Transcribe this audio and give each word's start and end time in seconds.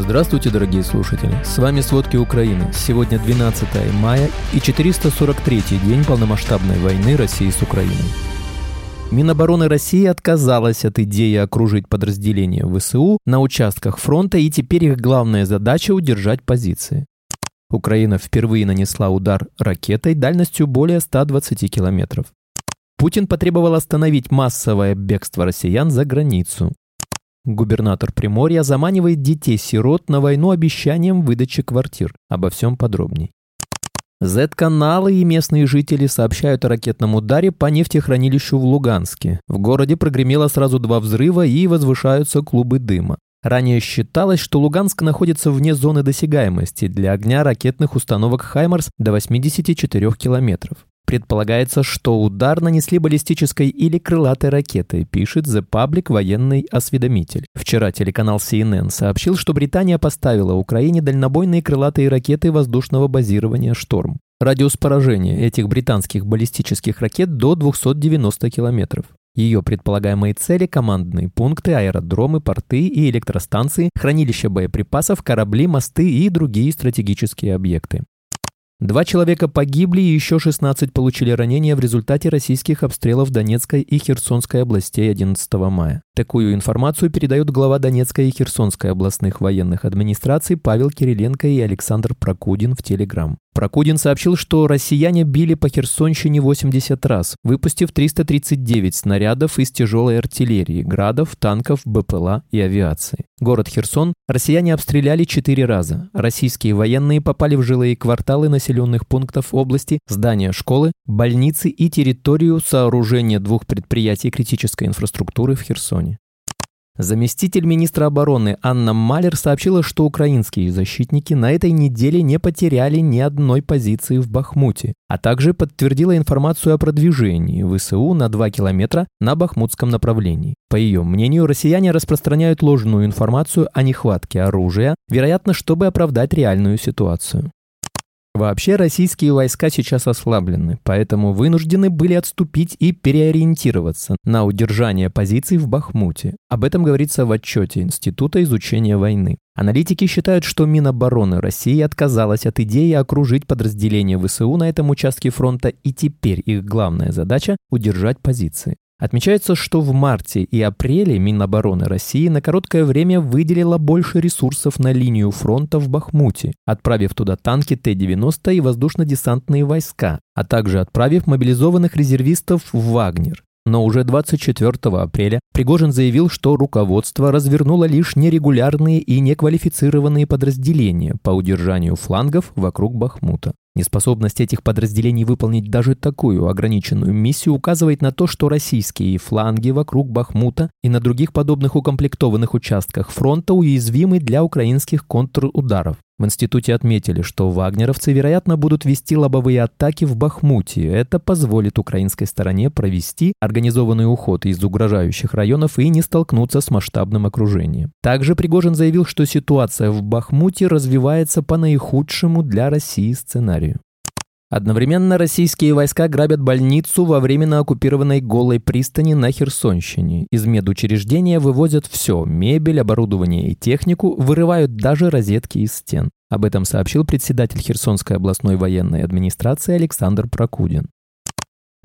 Здравствуйте, 0.00 0.48
дорогие 0.48 0.82
слушатели! 0.82 1.30
С 1.44 1.58
вами 1.58 1.82
«Сводки 1.82 2.16
Украины». 2.16 2.72
Сегодня 2.72 3.18
12 3.18 3.92
мая 4.00 4.30
и 4.54 4.56
443-й 4.56 5.76
день 5.86 6.04
полномасштабной 6.04 6.78
войны 6.78 7.18
России 7.18 7.50
с 7.50 7.60
Украиной. 7.60 7.94
Минобороны 9.10 9.68
России 9.68 10.06
отказалась 10.06 10.86
от 10.86 10.98
идеи 11.00 11.36
окружить 11.36 11.86
подразделения 11.86 12.66
ВСУ 12.66 13.18
на 13.26 13.40
участках 13.40 13.98
фронта, 13.98 14.38
и 14.38 14.48
теперь 14.48 14.86
их 14.86 14.96
главная 14.96 15.44
задача– 15.44 15.92
удержать 15.94 16.42
позиции. 16.42 17.04
Украина 17.70 18.16
впервые 18.16 18.64
нанесла 18.64 19.10
удар 19.10 19.48
ракетой 19.58 20.14
дальностью 20.14 20.66
более 20.66 21.00
120 21.00 21.70
километров. 21.70 22.24
Путин 22.96 23.26
потребовал 23.26 23.74
остановить 23.74 24.30
массовое 24.30 24.94
бегство 24.94 25.44
россиян 25.44 25.90
за 25.90 26.06
границу. 26.06 26.72
Губернатор 27.44 28.12
Приморья 28.12 28.62
заманивает 28.62 29.22
детей-сирот 29.22 30.08
на 30.08 30.20
войну 30.20 30.50
обещанием 30.50 31.22
выдачи 31.22 31.62
квартир. 31.62 32.14
Обо 32.28 32.50
всем 32.50 32.76
подробней. 32.76 33.32
Z-каналы 34.20 35.14
и 35.14 35.24
местные 35.24 35.66
жители 35.66 36.06
сообщают 36.06 36.66
о 36.66 36.68
ракетном 36.68 37.14
ударе 37.14 37.52
по 37.52 37.66
нефтехранилищу 37.66 38.58
в 38.58 38.64
Луганске. 38.64 39.40
В 39.48 39.58
городе 39.58 39.96
прогремело 39.96 40.48
сразу 40.48 40.78
два 40.78 41.00
взрыва 41.00 41.46
и 41.46 41.66
возвышаются 41.66 42.42
клубы 42.42 42.78
дыма. 42.78 43.16
Ранее 43.42 43.80
считалось, 43.80 44.38
что 44.38 44.60
Луганск 44.60 45.00
находится 45.00 45.50
вне 45.50 45.74
зоны 45.74 46.02
досягаемости 46.02 46.88
для 46.88 47.12
огня 47.12 47.42
ракетных 47.42 47.96
установок 47.96 48.42
«Хаймарс» 48.42 48.90
до 48.98 49.12
84 49.12 50.12
километров. 50.12 50.86
Предполагается, 51.10 51.82
что 51.82 52.22
удар 52.22 52.60
нанесли 52.60 53.00
баллистической 53.00 53.68
или 53.68 53.98
крылатой 53.98 54.50
ракетой, 54.50 55.04
пишет 55.04 55.44
The 55.44 55.66
Public 55.68 56.04
военный 56.12 56.68
осведомитель. 56.70 57.46
Вчера 57.52 57.90
телеканал 57.90 58.36
CNN 58.36 58.90
сообщил, 58.90 59.36
что 59.36 59.52
Британия 59.52 59.98
поставила 59.98 60.52
Украине 60.52 61.02
дальнобойные 61.02 61.62
крылатые 61.62 62.08
ракеты 62.08 62.52
воздушного 62.52 63.08
базирования 63.08 63.74
«Шторм». 63.74 64.20
Радиус 64.38 64.76
поражения 64.76 65.44
этих 65.44 65.66
британских 65.66 66.24
баллистических 66.24 67.00
ракет 67.00 67.36
до 67.36 67.56
290 67.56 68.48
километров. 68.48 69.06
Ее 69.34 69.64
предполагаемые 69.64 70.34
цели– 70.34 70.66
командные 70.68 71.28
пункты, 71.28 71.74
аэродромы, 71.74 72.40
порты 72.40 72.86
и 72.86 73.10
электростанции, 73.10 73.90
хранилища 73.98 74.48
боеприпасов, 74.48 75.24
корабли, 75.24 75.66
мосты 75.66 76.08
и 76.08 76.28
другие 76.28 76.70
стратегические 76.70 77.56
объекты. 77.56 78.04
Два 78.80 79.04
человека 79.04 79.46
погибли 79.46 80.00
и 80.00 80.14
еще 80.14 80.38
16 80.38 80.92
получили 80.94 81.30
ранения 81.32 81.76
в 81.76 81.80
результате 81.80 82.30
российских 82.30 82.82
обстрелов 82.82 83.30
Донецкой 83.30 83.82
и 83.82 83.98
Херсонской 83.98 84.62
областей 84.62 85.10
11 85.10 85.52
мая. 85.54 86.02
Такую 86.20 86.52
информацию 86.52 87.08
передают 87.08 87.48
глава 87.48 87.78
Донецкой 87.78 88.28
и 88.28 88.30
Херсонской 88.30 88.90
областных 88.90 89.40
военных 89.40 89.86
администраций 89.86 90.58
Павел 90.58 90.90
Кириленко 90.90 91.48
и 91.48 91.58
Александр 91.60 92.14
Прокудин 92.14 92.74
в 92.74 92.82
Телеграм. 92.82 93.38
Прокудин 93.54 93.96
сообщил, 93.96 94.36
что 94.36 94.66
россияне 94.68 95.24
били 95.24 95.54
по 95.54 95.68
Херсонщине 95.68 96.40
80 96.40 97.04
раз, 97.06 97.36
выпустив 97.42 97.90
339 97.90 98.94
снарядов 98.94 99.58
из 99.58 99.72
тяжелой 99.72 100.18
артиллерии, 100.18 100.82
градов, 100.82 101.34
танков, 101.36 101.80
БПЛА 101.84 102.44
и 102.50 102.60
авиации. 102.60 103.24
Город 103.40 103.68
Херсон 103.68 104.14
россияне 104.28 104.72
обстреляли 104.74 105.24
4 105.24 105.64
раза. 105.64 106.10
Российские 106.12 106.74
военные 106.74 107.20
попали 107.20 107.56
в 107.56 107.62
жилые 107.62 107.96
кварталы 107.96 108.48
населенных 108.48 109.08
пунктов 109.08 109.52
области, 109.52 109.98
здания 110.06 110.52
школы, 110.52 110.92
больницы 111.06 111.70
и 111.70 111.90
территорию 111.90 112.60
сооружения 112.60 113.40
двух 113.40 113.66
предприятий 113.66 114.30
критической 114.30 114.86
инфраструктуры 114.86 115.56
в 115.56 115.62
Херсоне. 115.62 116.09
Заместитель 116.98 117.64
министра 117.64 118.06
обороны 118.06 118.58
Анна 118.62 118.92
Малер 118.92 119.36
сообщила, 119.36 119.82
что 119.82 120.04
украинские 120.04 120.70
защитники 120.70 121.32
на 121.32 121.52
этой 121.52 121.70
неделе 121.70 122.20
не 122.20 122.38
потеряли 122.38 122.98
ни 122.98 123.20
одной 123.20 123.62
позиции 123.62 124.18
в 124.18 124.28
Бахмуте, 124.28 124.92
а 125.08 125.16
также 125.16 125.54
подтвердила 125.54 126.16
информацию 126.16 126.74
о 126.74 126.78
продвижении 126.78 127.64
ВСУ 127.76 128.12
на 128.12 128.28
2 128.28 128.50
километра 128.50 129.06
на 129.20 129.34
бахмутском 129.34 129.88
направлении. 129.88 130.56
По 130.68 130.76
ее 130.76 131.02
мнению, 131.02 131.46
россияне 131.46 131.90
распространяют 131.90 132.60
ложную 132.62 133.06
информацию 133.06 133.68
о 133.72 133.82
нехватке 133.82 134.42
оружия, 134.42 134.94
вероятно, 135.08 135.54
чтобы 135.54 135.86
оправдать 135.86 136.34
реальную 136.34 136.76
ситуацию. 136.76 137.50
Вообще 138.40 138.76
российские 138.76 139.34
войска 139.34 139.68
сейчас 139.68 140.06
ослаблены, 140.06 140.78
поэтому 140.82 141.34
вынуждены 141.34 141.90
были 141.90 142.14
отступить 142.14 142.74
и 142.78 142.92
переориентироваться 142.92 144.16
на 144.24 144.46
удержание 144.46 145.10
позиций 145.10 145.58
в 145.58 145.68
Бахмуте. 145.68 146.36
Об 146.48 146.64
этом 146.64 146.82
говорится 146.82 147.26
в 147.26 147.32
отчете 147.32 147.82
Института 147.82 148.42
изучения 148.42 148.96
войны. 148.96 149.36
Аналитики 149.54 150.06
считают, 150.06 150.44
что 150.44 150.64
Минобороны 150.64 151.42
России 151.42 151.82
отказалась 151.82 152.46
от 152.46 152.60
идеи 152.60 152.92
окружить 152.92 153.46
подразделения 153.46 154.18
ВСУ 154.18 154.56
на 154.56 154.70
этом 154.70 154.88
участке 154.88 155.28
фронта, 155.28 155.68
и 155.68 155.92
теперь 155.92 156.42
их 156.46 156.64
главная 156.64 157.12
задача– 157.12 157.58
удержать 157.70 158.20
позиции. 158.20 158.78
Отмечается, 159.00 159.54
что 159.54 159.80
в 159.80 159.94
марте 159.94 160.42
и 160.42 160.60
апреле 160.60 161.18
Минобороны 161.18 161.86
России 161.86 162.28
на 162.28 162.42
короткое 162.42 162.84
время 162.84 163.18
выделила 163.18 163.78
больше 163.78 164.20
ресурсов 164.20 164.78
на 164.78 164.92
линию 164.92 165.30
фронта 165.30 165.78
в 165.78 165.88
Бахмуте, 165.88 166.52
отправив 166.66 167.14
туда 167.14 167.36
танки 167.36 167.76
Т-90 167.76 168.54
и 168.54 168.60
воздушно-десантные 168.60 169.64
войска, 169.64 170.20
а 170.34 170.44
также 170.44 170.80
отправив 170.80 171.26
мобилизованных 171.26 171.96
резервистов 171.96 172.74
в 172.74 172.90
Вагнер. 172.90 173.42
Но 173.64 173.84
уже 173.84 174.04
24 174.04 174.70
апреля 174.98 175.40
Пригожин 175.54 175.92
заявил, 175.92 176.28
что 176.28 176.56
руководство 176.56 177.32
развернуло 177.32 177.84
лишь 177.84 178.16
нерегулярные 178.16 179.00
и 179.00 179.20
неквалифицированные 179.20 180.26
подразделения 180.26 181.14
по 181.22 181.30
удержанию 181.30 181.96
флангов 181.96 182.52
вокруг 182.54 182.96
Бахмута. 182.96 183.52
Неспособность 183.76 184.40
этих 184.40 184.64
подразделений 184.64 185.24
выполнить 185.24 185.70
даже 185.70 185.94
такую 185.94 186.48
ограниченную 186.48 187.12
миссию 187.12 187.54
указывает 187.54 188.02
на 188.02 188.10
то, 188.10 188.26
что 188.26 188.48
российские 188.48 189.18
фланги 189.18 189.70
вокруг 189.70 190.10
Бахмута 190.10 190.70
и 190.82 190.88
на 190.88 190.98
других 190.98 191.32
подобных 191.32 191.76
укомплектованных 191.76 192.54
участках 192.54 193.10
фронта 193.10 193.54
уязвимы 193.54 194.18
для 194.18 194.42
украинских 194.42 195.06
контрударов. 195.06 195.98
В 196.20 196.24
институте 196.26 196.74
отметили, 196.74 197.22
что 197.22 197.48
вагнеровцы, 197.48 198.12
вероятно, 198.12 198.58
будут 198.58 198.84
вести 198.84 199.16
лобовые 199.16 199.62
атаки 199.62 200.04
в 200.04 200.16
Бахмуте. 200.18 200.86
Это 200.86 201.18
позволит 201.18 201.78
украинской 201.78 202.26
стороне 202.26 202.68
провести 202.68 203.32
организованный 203.40 204.04
уход 204.04 204.44
из 204.44 204.62
угрожающих 204.62 205.32
районов 205.32 205.78
и 205.78 205.88
не 205.88 206.02
столкнуться 206.02 206.60
с 206.60 206.70
масштабным 206.70 207.24
окружением. 207.24 207.92
Также 208.02 208.36
Пригожин 208.36 208.74
заявил, 208.74 209.06
что 209.06 209.24
ситуация 209.24 209.90
в 209.90 210.02
Бахмуте 210.02 210.66
развивается 210.66 211.42
по 211.42 211.56
наихудшему 211.56 212.42
для 212.42 212.68
России 212.68 213.14
сценарию. 213.14 213.80
Одновременно 214.50 215.16
российские 215.16 215.74
войска 215.74 216.08
грабят 216.08 216.40
больницу 216.40 217.04
во 217.04 217.20
временно 217.20 217.60
оккупированной 217.60 218.20
голой 218.20 218.58
пристани 218.58 219.14
на 219.14 219.30
Херсонщине. 219.30 220.26
Из 220.32 220.44
медучреждения 220.44 221.38
вывозят 221.38 221.86
все– 221.86 222.24
мебель, 222.26 222.80
оборудование 222.80 223.48
и 223.48 223.54
технику, 223.54 224.20
вырывают 224.20 224.74
даже 224.74 225.08
розетки 225.08 225.58
из 225.58 225.74
стен. 225.74 226.10
Об 226.30 226.44
этом 226.44 226.64
сообщил 226.64 227.04
председатель 227.04 227.60
Херсонской 227.60 228.16
областной 228.16 228.56
военной 228.56 229.04
администрации 229.04 229.76
Александр 229.76 230.28
Прокудин. 230.28 230.88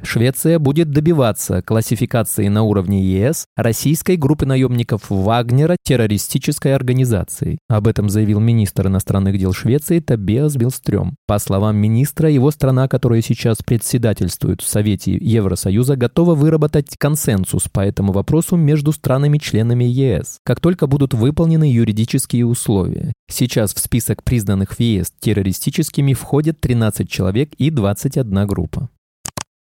Швеция 0.06 0.60
будет 0.60 0.92
добиваться 0.92 1.62
классификации 1.62 2.48
на 2.48 2.64
уровне 2.64 3.04
ЕС 3.04 3.46
российской 3.56 4.16
группы 4.16 4.46
наемников 4.46 5.10
Вагнера 5.10 5.78
террористической 5.84 6.76
организацией. 6.76 7.58
Об 7.68 7.88
этом 7.88 8.10
заявил 8.10 8.40
министр 8.40 8.88
иностранных 8.88 9.38
дел 9.38 9.54
Швеции 9.54 10.00
Табиас 10.00 10.56
Билстрём. 10.56 11.16
По 11.28 11.40
словам 11.40 11.78
министра, 11.78 12.30
его 12.30 12.52
страна, 12.52 12.88
которая 12.88 13.22
сейчас 13.22 13.58
председательствует 13.66 14.62
в 14.62 14.68
Совете 14.68 15.16
Евросоюза, 15.16 15.96
готова 15.96 16.36
выработать 16.36 16.96
консенсус 16.98 17.68
по 17.68 17.82
этому 17.82 18.14
вопросу 18.14 18.56
между 18.56 18.92
странами-членами 18.92 19.84
ЕС, 19.84 20.38
как 20.46 20.60
только 20.60 20.88
будут 20.88 21.14
выполнены 21.14 21.66
юридические 21.66 22.46
условия. 22.46 23.12
Сейчас 23.30 23.74
в 23.74 23.80
список 23.80 24.24
признанных 24.24 24.72
в 24.74 24.80
ЕС 24.80 25.12
террористическими 25.20 26.14
входят 26.14 26.60
13 26.60 27.10
человек 27.10 27.54
и 27.58 27.70
21 27.70 28.48
группа. 28.48 28.90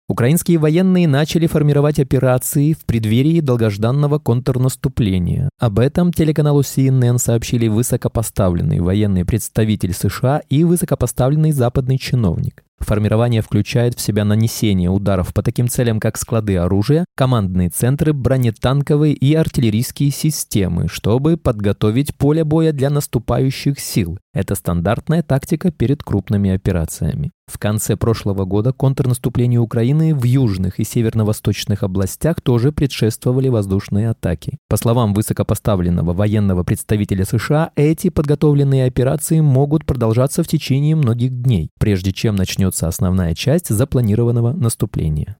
Украинские 0.08 0.60
военные 0.60 1.08
начали 1.08 1.48
формировать 1.48 2.00
операции 2.00 2.74
в 2.74 2.86
преддверии 2.86 3.40
долгожданного 3.40 4.20
контрнаступления. 4.20 5.50
Об 5.60 5.80
этом 5.80 6.14
телеканалу 6.14 6.62
CNN 6.62 7.18
сообщили 7.18 7.68
высокопоставленный 7.68 8.82
военный 8.82 9.26
представитель 9.26 9.94
США 9.94 10.44
и 10.48 10.64
высокопоставленный 10.64 11.52
западный 11.52 11.98
чиновник. 11.98 12.64
Формирование 12.80 13.42
включает 13.42 13.96
в 13.96 14.02
себя 14.02 14.26
нанесение 14.26 14.90
ударов 14.90 15.34
по 15.34 15.42
таким 15.42 15.68
целям, 15.68 16.00
как 16.00 16.18
склады 16.18 16.58
оружия, 16.58 17.06
командные 17.16 17.70
центры, 17.70 18.14
бронетанковые 18.14 19.14
и 19.14 19.34
артиллерийские 19.34 20.12
системы, 20.12 20.88
чтобы 20.88 21.38
подготовить 21.38 22.16
поле 22.16 22.44
боя 22.44 22.74
для 22.74 22.90
наступающих 22.90 23.80
сил. 23.80 24.20
Это 24.34 24.54
стандартная 24.56 25.24
тактика 25.24 25.72
перед 25.72 26.04
крупными 26.04 26.52
операциями. 26.52 27.32
В 27.48 27.60
конце 27.60 27.96
прошлого 27.96 28.44
года 28.44 28.74
контрнаступлению 28.74 29.62
Украины 29.62 30.16
в 30.16 30.24
южных 30.24 30.80
и 30.80 30.84
северно-восточных 30.84 31.84
областях 31.84 32.42
тоже 32.42 32.72
предшествовали 32.72 33.50
воздушные 33.50 34.10
атаки. 34.10 34.58
По 34.68 34.78
словам 34.78 35.14
высокопоставленного 35.14 36.14
военного 36.14 36.64
представителя 36.64 37.24
США, 37.24 37.72
эти 37.76 38.10
подготовленные 38.10 38.86
операции 38.88 39.40
могут 39.42 39.86
продолжаться 39.86 40.44
в 40.44 40.48
течение 40.48 40.96
многих 40.96 41.40
дней, 41.40 41.70
прежде 41.80 42.12
чем 42.12 42.36
начнется 42.66 42.88
основная 42.88 43.36
часть 43.36 43.70
запланированного 43.70 44.54
наступления. 44.54 45.38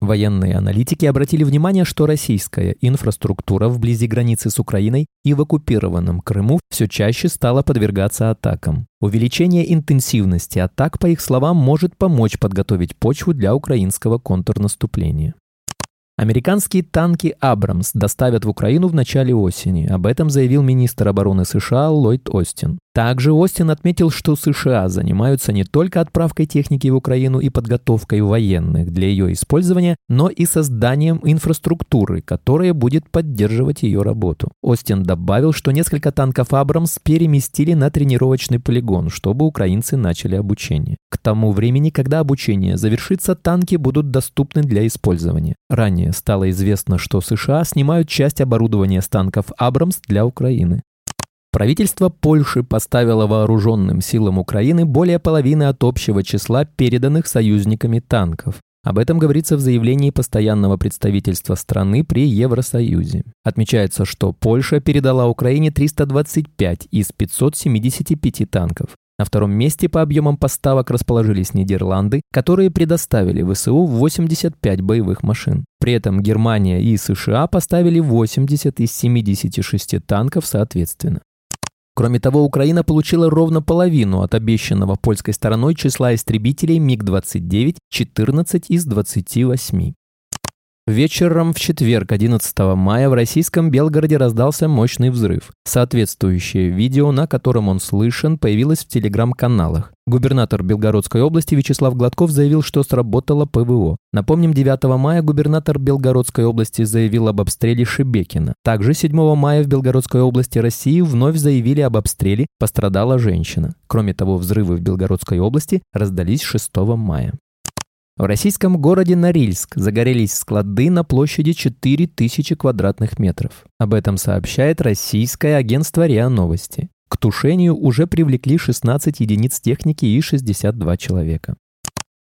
Военные 0.00 0.56
аналитики 0.56 1.06
обратили 1.06 1.44
внимание, 1.44 1.84
что 1.84 2.06
российская 2.06 2.76
инфраструктура 2.80 3.68
вблизи 3.68 4.06
границы 4.06 4.50
с 4.50 4.58
Украиной 4.58 5.06
и 5.24 5.34
в 5.34 5.40
оккупированном 5.40 6.20
Крыму 6.20 6.60
все 6.70 6.86
чаще 6.86 7.28
стала 7.28 7.62
подвергаться 7.62 8.30
атакам. 8.30 8.86
Увеличение 9.00 9.72
интенсивности 9.72 10.58
атак, 10.58 10.98
по 10.98 11.06
их 11.06 11.20
словам, 11.20 11.56
может 11.56 11.96
помочь 11.96 12.38
подготовить 12.38 12.96
почву 12.96 13.34
для 13.34 13.54
украинского 13.54 14.18
контрнаступления. 14.18 15.34
Американские 16.18 16.82
танки 16.82 17.36
«Абрамс» 17.40 17.90
доставят 17.92 18.46
в 18.46 18.48
Украину 18.48 18.88
в 18.88 18.94
начале 18.94 19.34
осени. 19.34 19.86
Об 19.86 20.06
этом 20.06 20.30
заявил 20.30 20.62
министр 20.62 21.08
обороны 21.08 21.44
США 21.44 21.90
Ллойд 21.90 22.30
Остин. 22.30 22.78
Также 22.96 23.30
Остин 23.30 23.68
отметил, 23.68 24.08
что 24.08 24.36
США 24.36 24.88
занимаются 24.88 25.52
не 25.52 25.64
только 25.64 26.00
отправкой 26.00 26.46
техники 26.46 26.88
в 26.88 26.96
Украину 26.96 27.40
и 27.40 27.50
подготовкой 27.50 28.22
военных 28.22 28.90
для 28.90 29.08
ее 29.08 29.34
использования, 29.34 29.96
но 30.08 30.30
и 30.30 30.46
созданием 30.46 31.20
инфраструктуры, 31.22 32.22
которая 32.22 32.72
будет 32.72 33.10
поддерживать 33.10 33.82
ее 33.82 34.00
работу. 34.00 34.50
Остин 34.62 35.02
добавил, 35.02 35.52
что 35.52 35.72
несколько 35.72 36.10
танков 36.10 36.54
«Абрамс» 36.54 36.98
переместили 37.02 37.74
на 37.74 37.90
тренировочный 37.90 38.60
полигон, 38.60 39.10
чтобы 39.10 39.44
украинцы 39.44 39.98
начали 39.98 40.36
обучение. 40.36 40.96
К 41.10 41.18
тому 41.18 41.52
времени, 41.52 41.90
когда 41.90 42.20
обучение 42.20 42.78
завершится, 42.78 43.34
танки 43.34 43.76
будут 43.76 44.10
доступны 44.10 44.62
для 44.62 44.86
использования. 44.86 45.56
Ранее 45.68 46.12
стало 46.12 46.48
известно, 46.48 46.96
что 46.96 47.20
США 47.20 47.62
снимают 47.64 48.08
часть 48.08 48.40
оборудования 48.40 49.02
с 49.02 49.08
танков 49.08 49.52
«Абрамс» 49.58 49.98
для 50.08 50.24
Украины. 50.24 50.80
Правительство 51.56 52.10
Польши 52.10 52.62
поставило 52.62 53.26
вооруженным 53.26 54.02
силам 54.02 54.38
Украины 54.38 54.84
более 54.84 55.18
половины 55.18 55.62
от 55.62 55.82
общего 55.84 56.22
числа 56.22 56.66
переданных 56.66 57.26
союзниками 57.26 58.00
танков. 58.00 58.56
Об 58.84 58.98
этом 58.98 59.18
говорится 59.18 59.56
в 59.56 59.60
заявлении 59.60 60.10
постоянного 60.10 60.76
представительства 60.76 61.54
страны 61.54 62.04
при 62.04 62.26
Евросоюзе. 62.26 63.24
Отмечается, 63.42 64.04
что 64.04 64.34
Польша 64.34 64.80
передала 64.80 65.28
Украине 65.28 65.70
325 65.70 66.88
из 66.90 67.10
575 67.12 68.50
танков. 68.50 68.90
На 69.18 69.24
втором 69.24 69.50
месте 69.52 69.88
по 69.88 70.02
объемам 70.02 70.36
поставок 70.36 70.90
расположились 70.90 71.54
Нидерланды, 71.54 72.20
которые 72.34 72.70
предоставили 72.70 73.42
ВСУ 73.50 73.86
85 73.86 74.82
боевых 74.82 75.22
машин. 75.22 75.64
При 75.80 75.94
этом 75.94 76.20
Германия 76.20 76.82
и 76.82 76.98
США 76.98 77.46
поставили 77.46 77.98
80 77.98 78.78
из 78.78 78.92
76 78.92 80.04
танков 80.06 80.44
соответственно. 80.44 81.22
Кроме 81.96 82.20
того, 82.20 82.44
Украина 82.44 82.84
получила 82.84 83.30
ровно 83.30 83.62
половину 83.62 84.20
от 84.20 84.34
обещанного 84.34 84.96
польской 84.96 85.32
стороной 85.32 85.74
числа 85.74 86.14
истребителей 86.14 86.78
МиГ-29, 86.78 87.78
14 87.88 88.68
из 88.68 88.84
28. 88.84 89.94
Вечером 90.86 91.52
в 91.52 91.58
четверг, 91.58 92.12
11 92.12 92.56
мая, 92.76 93.08
в 93.08 93.14
российском 93.14 93.72
Белгороде 93.72 94.18
раздался 94.18 94.68
мощный 94.68 95.10
взрыв. 95.10 95.50
Соответствующее 95.64 96.70
видео, 96.70 97.10
на 97.10 97.26
котором 97.26 97.66
он 97.68 97.80
слышен, 97.80 98.38
появилось 98.38 98.84
в 98.84 98.88
телеграм-каналах. 98.88 99.92
Губернатор 100.06 100.62
Белгородской 100.62 101.22
области 101.22 101.56
Вячеслав 101.56 101.96
Гладков 101.96 102.30
заявил, 102.30 102.62
что 102.62 102.84
сработало 102.84 103.46
ПВО. 103.46 103.96
Напомним, 104.12 104.54
9 104.54 104.84
мая 104.96 105.22
губернатор 105.22 105.80
Белгородской 105.80 106.44
области 106.44 106.84
заявил 106.84 107.26
об 107.26 107.40
обстреле 107.40 107.84
Шебекина. 107.84 108.54
Также 108.62 108.94
7 108.94 109.34
мая 109.34 109.64
в 109.64 109.66
Белгородской 109.66 110.20
области 110.20 110.60
России 110.60 111.00
вновь 111.00 111.34
заявили 111.34 111.80
об 111.80 111.96
обстреле, 111.96 112.46
пострадала 112.60 113.18
женщина. 113.18 113.74
Кроме 113.88 114.14
того, 114.14 114.36
взрывы 114.36 114.76
в 114.76 114.82
Белгородской 114.82 115.40
области 115.40 115.82
раздались 115.92 116.42
6 116.42 116.70
мая. 116.76 117.32
В 118.18 118.24
российском 118.24 118.78
городе 118.78 119.14
Норильск 119.14 119.74
загорелись 119.76 120.32
склады 120.32 120.90
на 120.90 121.04
площади 121.04 121.52
4000 121.52 122.54
квадратных 122.54 123.18
метров. 123.18 123.66
Об 123.78 123.92
этом 123.92 124.16
сообщает 124.16 124.80
российское 124.80 125.56
агентство 125.56 126.06
РИА 126.06 126.30
Новости. 126.30 126.88
К 127.10 127.18
тушению 127.18 127.76
уже 127.76 128.06
привлекли 128.06 128.56
16 128.56 129.20
единиц 129.20 129.60
техники 129.60 130.06
и 130.06 130.18
62 130.22 130.96
человека. 130.96 131.56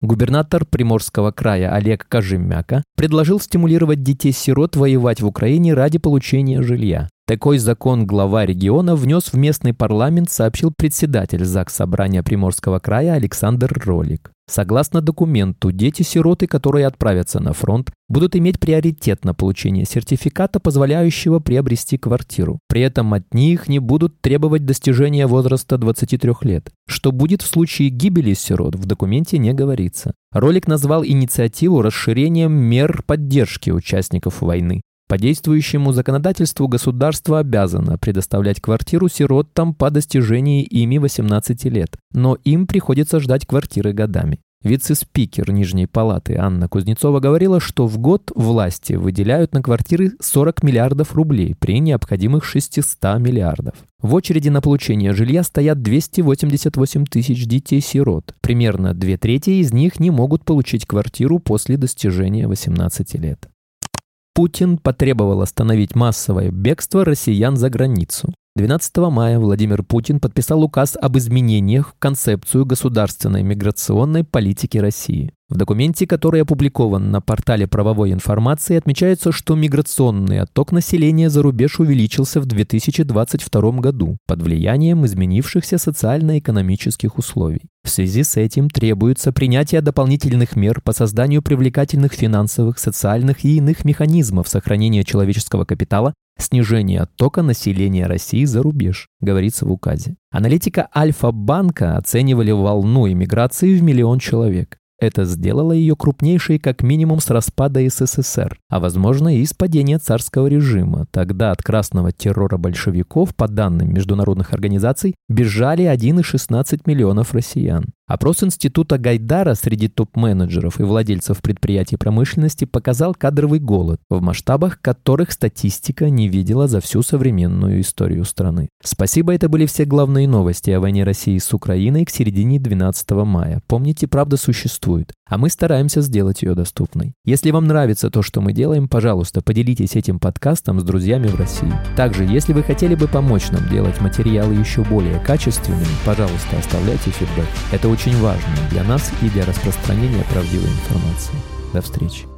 Губернатор 0.01 0.65
Приморского 0.65 1.31
края 1.31 1.71
Олег 1.71 2.07
Кожемяка 2.07 2.83
предложил 2.97 3.39
стимулировать 3.39 4.01
детей-сирот 4.01 4.75
воевать 4.75 5.21
в 5.21 5.27
Украине 5.27 5.75
ради 5.75 5.99
получения 5.99 6.63
жилья. 6.63 7.09
Такой 7.27 7.59
закон 7.59 8.07
глава 8.07 8.43
региона 8.47 8.95
внес 8.95 9.31
в 9.31 9.37
местный 9.37 9.75
парламент, 9.75 10.31
сообщил 10.31 10.73
председатель 10.75 11.45
ЗАГС 11.45 11.75
Собрания 11.75 12.23
Приморского 12.23 12.79
края 12.79 13.13
Александр 13.13 13.71
Ролик. 13.85 14.31
Согласно 14.47 15.01
документу, 15.01 15.71
дети-сироты, 15.71 16.45
которые 16.45 16.85
отправятся 16.85 17.39
на 17.39 17.53
фронт, 17.53 17.91
будут 18.07 18.35
иметь 18.35 18.59
приоритет 18.59 19.25
на 19.25 19.33
получение 19.33 19.85
сертификата, 19.85 20.59
позволяющего 20.59 21.39
приобрести 21.39 21.97
квартиру. 21.97 22.59
При 22.67 22.81
этом 22.81 23.13
от 23.15 23.33
них 23.33 23.67
не 23.67 23.79
будут 23.79 24.21
требовать 24.21 24.63
достижения 24.65 25.25
возраста 25.25 25.79
23 25.79 26.33
лет. 26.41 26.69
Что 26.87 27.11
будет 27.11 27.41
в 27.41 27.47
случае 27.47 27.89
гибели 27.89 28.33
сирот, 28.33 28.75
в 28.75 28.85
документе 28.85 29.39
не 29.39 29.51
говорится. 29.51 30.13
Ролик 30.31 30.67
назвал 30.67 31.03
инициативу 31.03 31.81
расширением 31.81 32.51
мер 32.51 33.01
поддержки 33.07 33.71
участников 33.71 34.41
войны. 34.41 34.81
По 35.07 35.19
действующему 35.19 35.91
законодательству 35.91 36.67
государство 36.67 37.39
обязано 37.39 37.99
предоставлять 37.99 38.59
квартиру 38.59 39.07
сиротам 39.07 39.75
по 39.75 39.91
достижении 39.91 40.63
ими 40.63 40.97
18 40.97 41.65
лет, 41.65 41.95
но 42.11 42.37
им 42.43 42.65
приходится 42.65 43.19
ждать 43.19 43.45
квартиры 43.45 43.93
годами. 43.93 44.39
Вице-спикер 44.63 45.51
Нижней 45.51 45.85
палаты 45.85 46.37
Анна 46.37 46.67
Кузнецова 46.67 47.19
говорила, 47.19 47.59
что 47.59 47.85
в 47.85 47.99
год 47.99 48.31
власти 48.33 48.93
выделяют 48.93 49.53
на 49.53 49.61
квартиры 49.61 50.13
40 50.19 50.63
миллиардов 50.63 51.13
рублей 51.13 51.53
при 51.53 51.77
необходимых 51.79 52.43
600 52.43 53.19
миллиардов. 53.19 53.75
В 54.01 54.15
очереди 54.15 54.49
на 54.49 54.61
получение 54.61 55.13
жилья 55.13 55.43
стоят 55.43 55.83
288 55.83 57.05
тысяч 57.05 57.45
детей-сирот. 57.45 58.33
Примерно 58.41 58.95
две 58.95 59.19
трети 59.19 59.51
из 59.51 59.71
них 59.71 59.99
не 59.99 60.09
могут 60.09 60.43
получить 60.43 60.87
квартиру 60.87 61.37
после 61.37 61.77
достижения 61.77 62.47
18 62.47 63.13
лет. 63.19 63.47
Путин 64.35 64.77
потребовал 64.77 65.41
остановить 65.41 65.95
массовое 65.95 66.51
бегство 66.51 67.05
россиян 67.05 67.55
за 67.55 67.69
границу. 67.69 68.33
12 68.57 68.97
мая 69.09 69.39
Владимир 69.39 69.81
Путин 69.81 70.19
подписал 70.19 70.61
указ 70.61 70.97
об 71.01 71.17
изменениях 71.17 71.91
в 71.91 71.99
концепцию 71.99 72.65
государственной 72.65 73.43
миграционной 73.43 74.25
политики 74.25 74.77
России. 74.77 75.31
В 75.47 75.57
документе, 75.57 76.07
который 76.07 76.41
опубликован 76.41 77.11
на 77.11 77.21
портале 77.21 77.67
правовой 77.67 78.11
информации, 78.11 78.77
отмечается, 78.77 79.31
что 79.31 79.53
миграционный 79.55 80.39
отток 80.39 80.71
населения 80.71 81.29
за 81.29 81.43
рубеж 81.43 81.79
увеличился 81.79 82.41
в 82.41 82.47
2022 82.47 83.71
году 83.73 84.17
под 84.25 84.41
влиянием 84.41 85.05
изменившихся 85.05 85.77
социально-экономических 85.77 87.19
условий. 87.19 87.61
В 87.83 87.89
связи 87.89 88.23
с 88.23 88.37
этим 88.37 88.71
требуется 88.71 89.31
принятие 89.31 89.81
дополнительных 89.81 90.55
мер 90.55 90.81
по 90.81 90.93
созданию 90.93 91.43
привлекательных 91.43 92.13
финансовых, 92.13 92.79
социальных 92.79 93.45
и 93.45 93.57
иных 93.57 93.85
механизмов 93.85 94.47
сохранения 94.47 95.03
человеческого 95.03 95.63
капитала 95.65 96.15
снижение 96.39 97.01
оттока 97.01 97.43
населения 97.43 98.07
России 98.07 98.45
за 98.45 98.63
рубеж, 98.63 99.09
говорится 99.21 99.67
в 99.67 99.71
указе. 99.71 100.15
Аналитика 100.31 100.89
Альфа-банка 100.93 101.97
оценивали 101.97 102.51
волну 102.51 103.07
иммиграции 103.07 103.77
в 103.77 103.83
миллион 103.83 104.17
человек. 104.17 104.79
Это 104.99 105.25
сделало 105.25 105.73
ее 105.73 105.95
крупнейшей 105.95 106.57
как 106.57 106.81
минимум 106.81 107.19
с 107.19 107.29
распада 107.29 107.81
СССР, 107.87 108.57
а 108.69 108.79
возможно 108.79 109.35
и 109.37 109.45
с 109.45 109.53
падения 109.53 109.97
царского 109.97 110.47
режима. 110.47 111.05
Тогда 111.11 111.51
от 111.51 111.61
красного 111.61 112.11
террора 112.11 112.57
большевиков, 112.57 113.35
по 113.35 113.47
данным 113.47 113.93
международных 113.93 114.53
организаций, 114.53 115.15
бежали 115.27 115.85
1,16 115.85 116.81
миллионов 116.85 117.33
россиян. 117.33 117.94
Опрос 118.07 118.43
Института 118.43 118.99
Гайдара 118.99 119.55
среди 119.55 119.87
топ-менеджеров 119.87 120.79
и 120.79 120.83
владельцев 120.83 121.41
предприятий 121.41 121.97
промышленности 121.97 122.65
показал 122.65 123.15
кадровый 123.15 123.59
голод, 123.59 123.99
в 124.11 124.21
масштабах 124.21 124.79
которых 124.79 125.31
статистика 125.31 126.11
не 126.11 126.27
видела 126.27 126.67
за 126.67 126.81
всю 126.81 127.01
современную 127.01 127.81
историю 127.81 128.23
страны. 128.25 128.69
Спасибо, 128.83 129.33
это 129.33 129.49
были 129.49 129.65
все 129.65 129.85
главные 129.85 130.27
новости 130.27 130.69
о 130.69 130.81
войне 130.81 131.03
России 131.03 131.39
с 131.39 131.51
Украиной 131.51 132.05
к 132.05 132.11
середине 132.11 132.59
12 132.59 133.09
мая. 133.25 133.63
Помните, 133.65 134.07
правда 134.07 134.37
существует, 134.37 135.11
а 135.27 135.39
мы 135.39 135.49
стараемся 135.49 136.01
сделать 136.01 136.43
ее 136.43 136.53
доступной. 136.53 137.13
Если 137.25 137.49
вам 137.49 137.65
нравится 137.65 138.11
то, 138.11 138.21
что 138.21 138.39
мы 138.39 138.53
делаем, 138.53 138.87
пожалуйста, 138.87 139.41
поделитесь 139.41 139.95
этим 139.95 140.19
подкастом 140.19 140.79
с 140.79 140.83
друзьями 140.83 141.25
в 141.25 141.35
России. 141.37 141.73
Также, 141.97 142.23
если 142.23 142.53
вы 142.53 142.61
хотели 142.61 142.93
бы 142.93 143.07
помочь 143.07 143.49
нам 143.49 143.67
делать 143.67 143.99
материалы 143.99 144.53
еще 144.53 144.83
более 144.83 145.19
качественными, 145.21 145.87
пожалуйста, 146.05 146.59
оставляйте 146.59 147.09
фидбэк. 147.09 147.47
Это 147.71 147.94
очень 147.95 148.19
важно 148.19 148.49
для 148.69 148.83
нас 148.83 149.09
и 149.21 149.29
для 149.29 149.45
распространения 149.45 150.25
правдивой 150.29 150.67
информации. 150.67 151.33
До 151.73 151.81
встречи. 151.81 152.34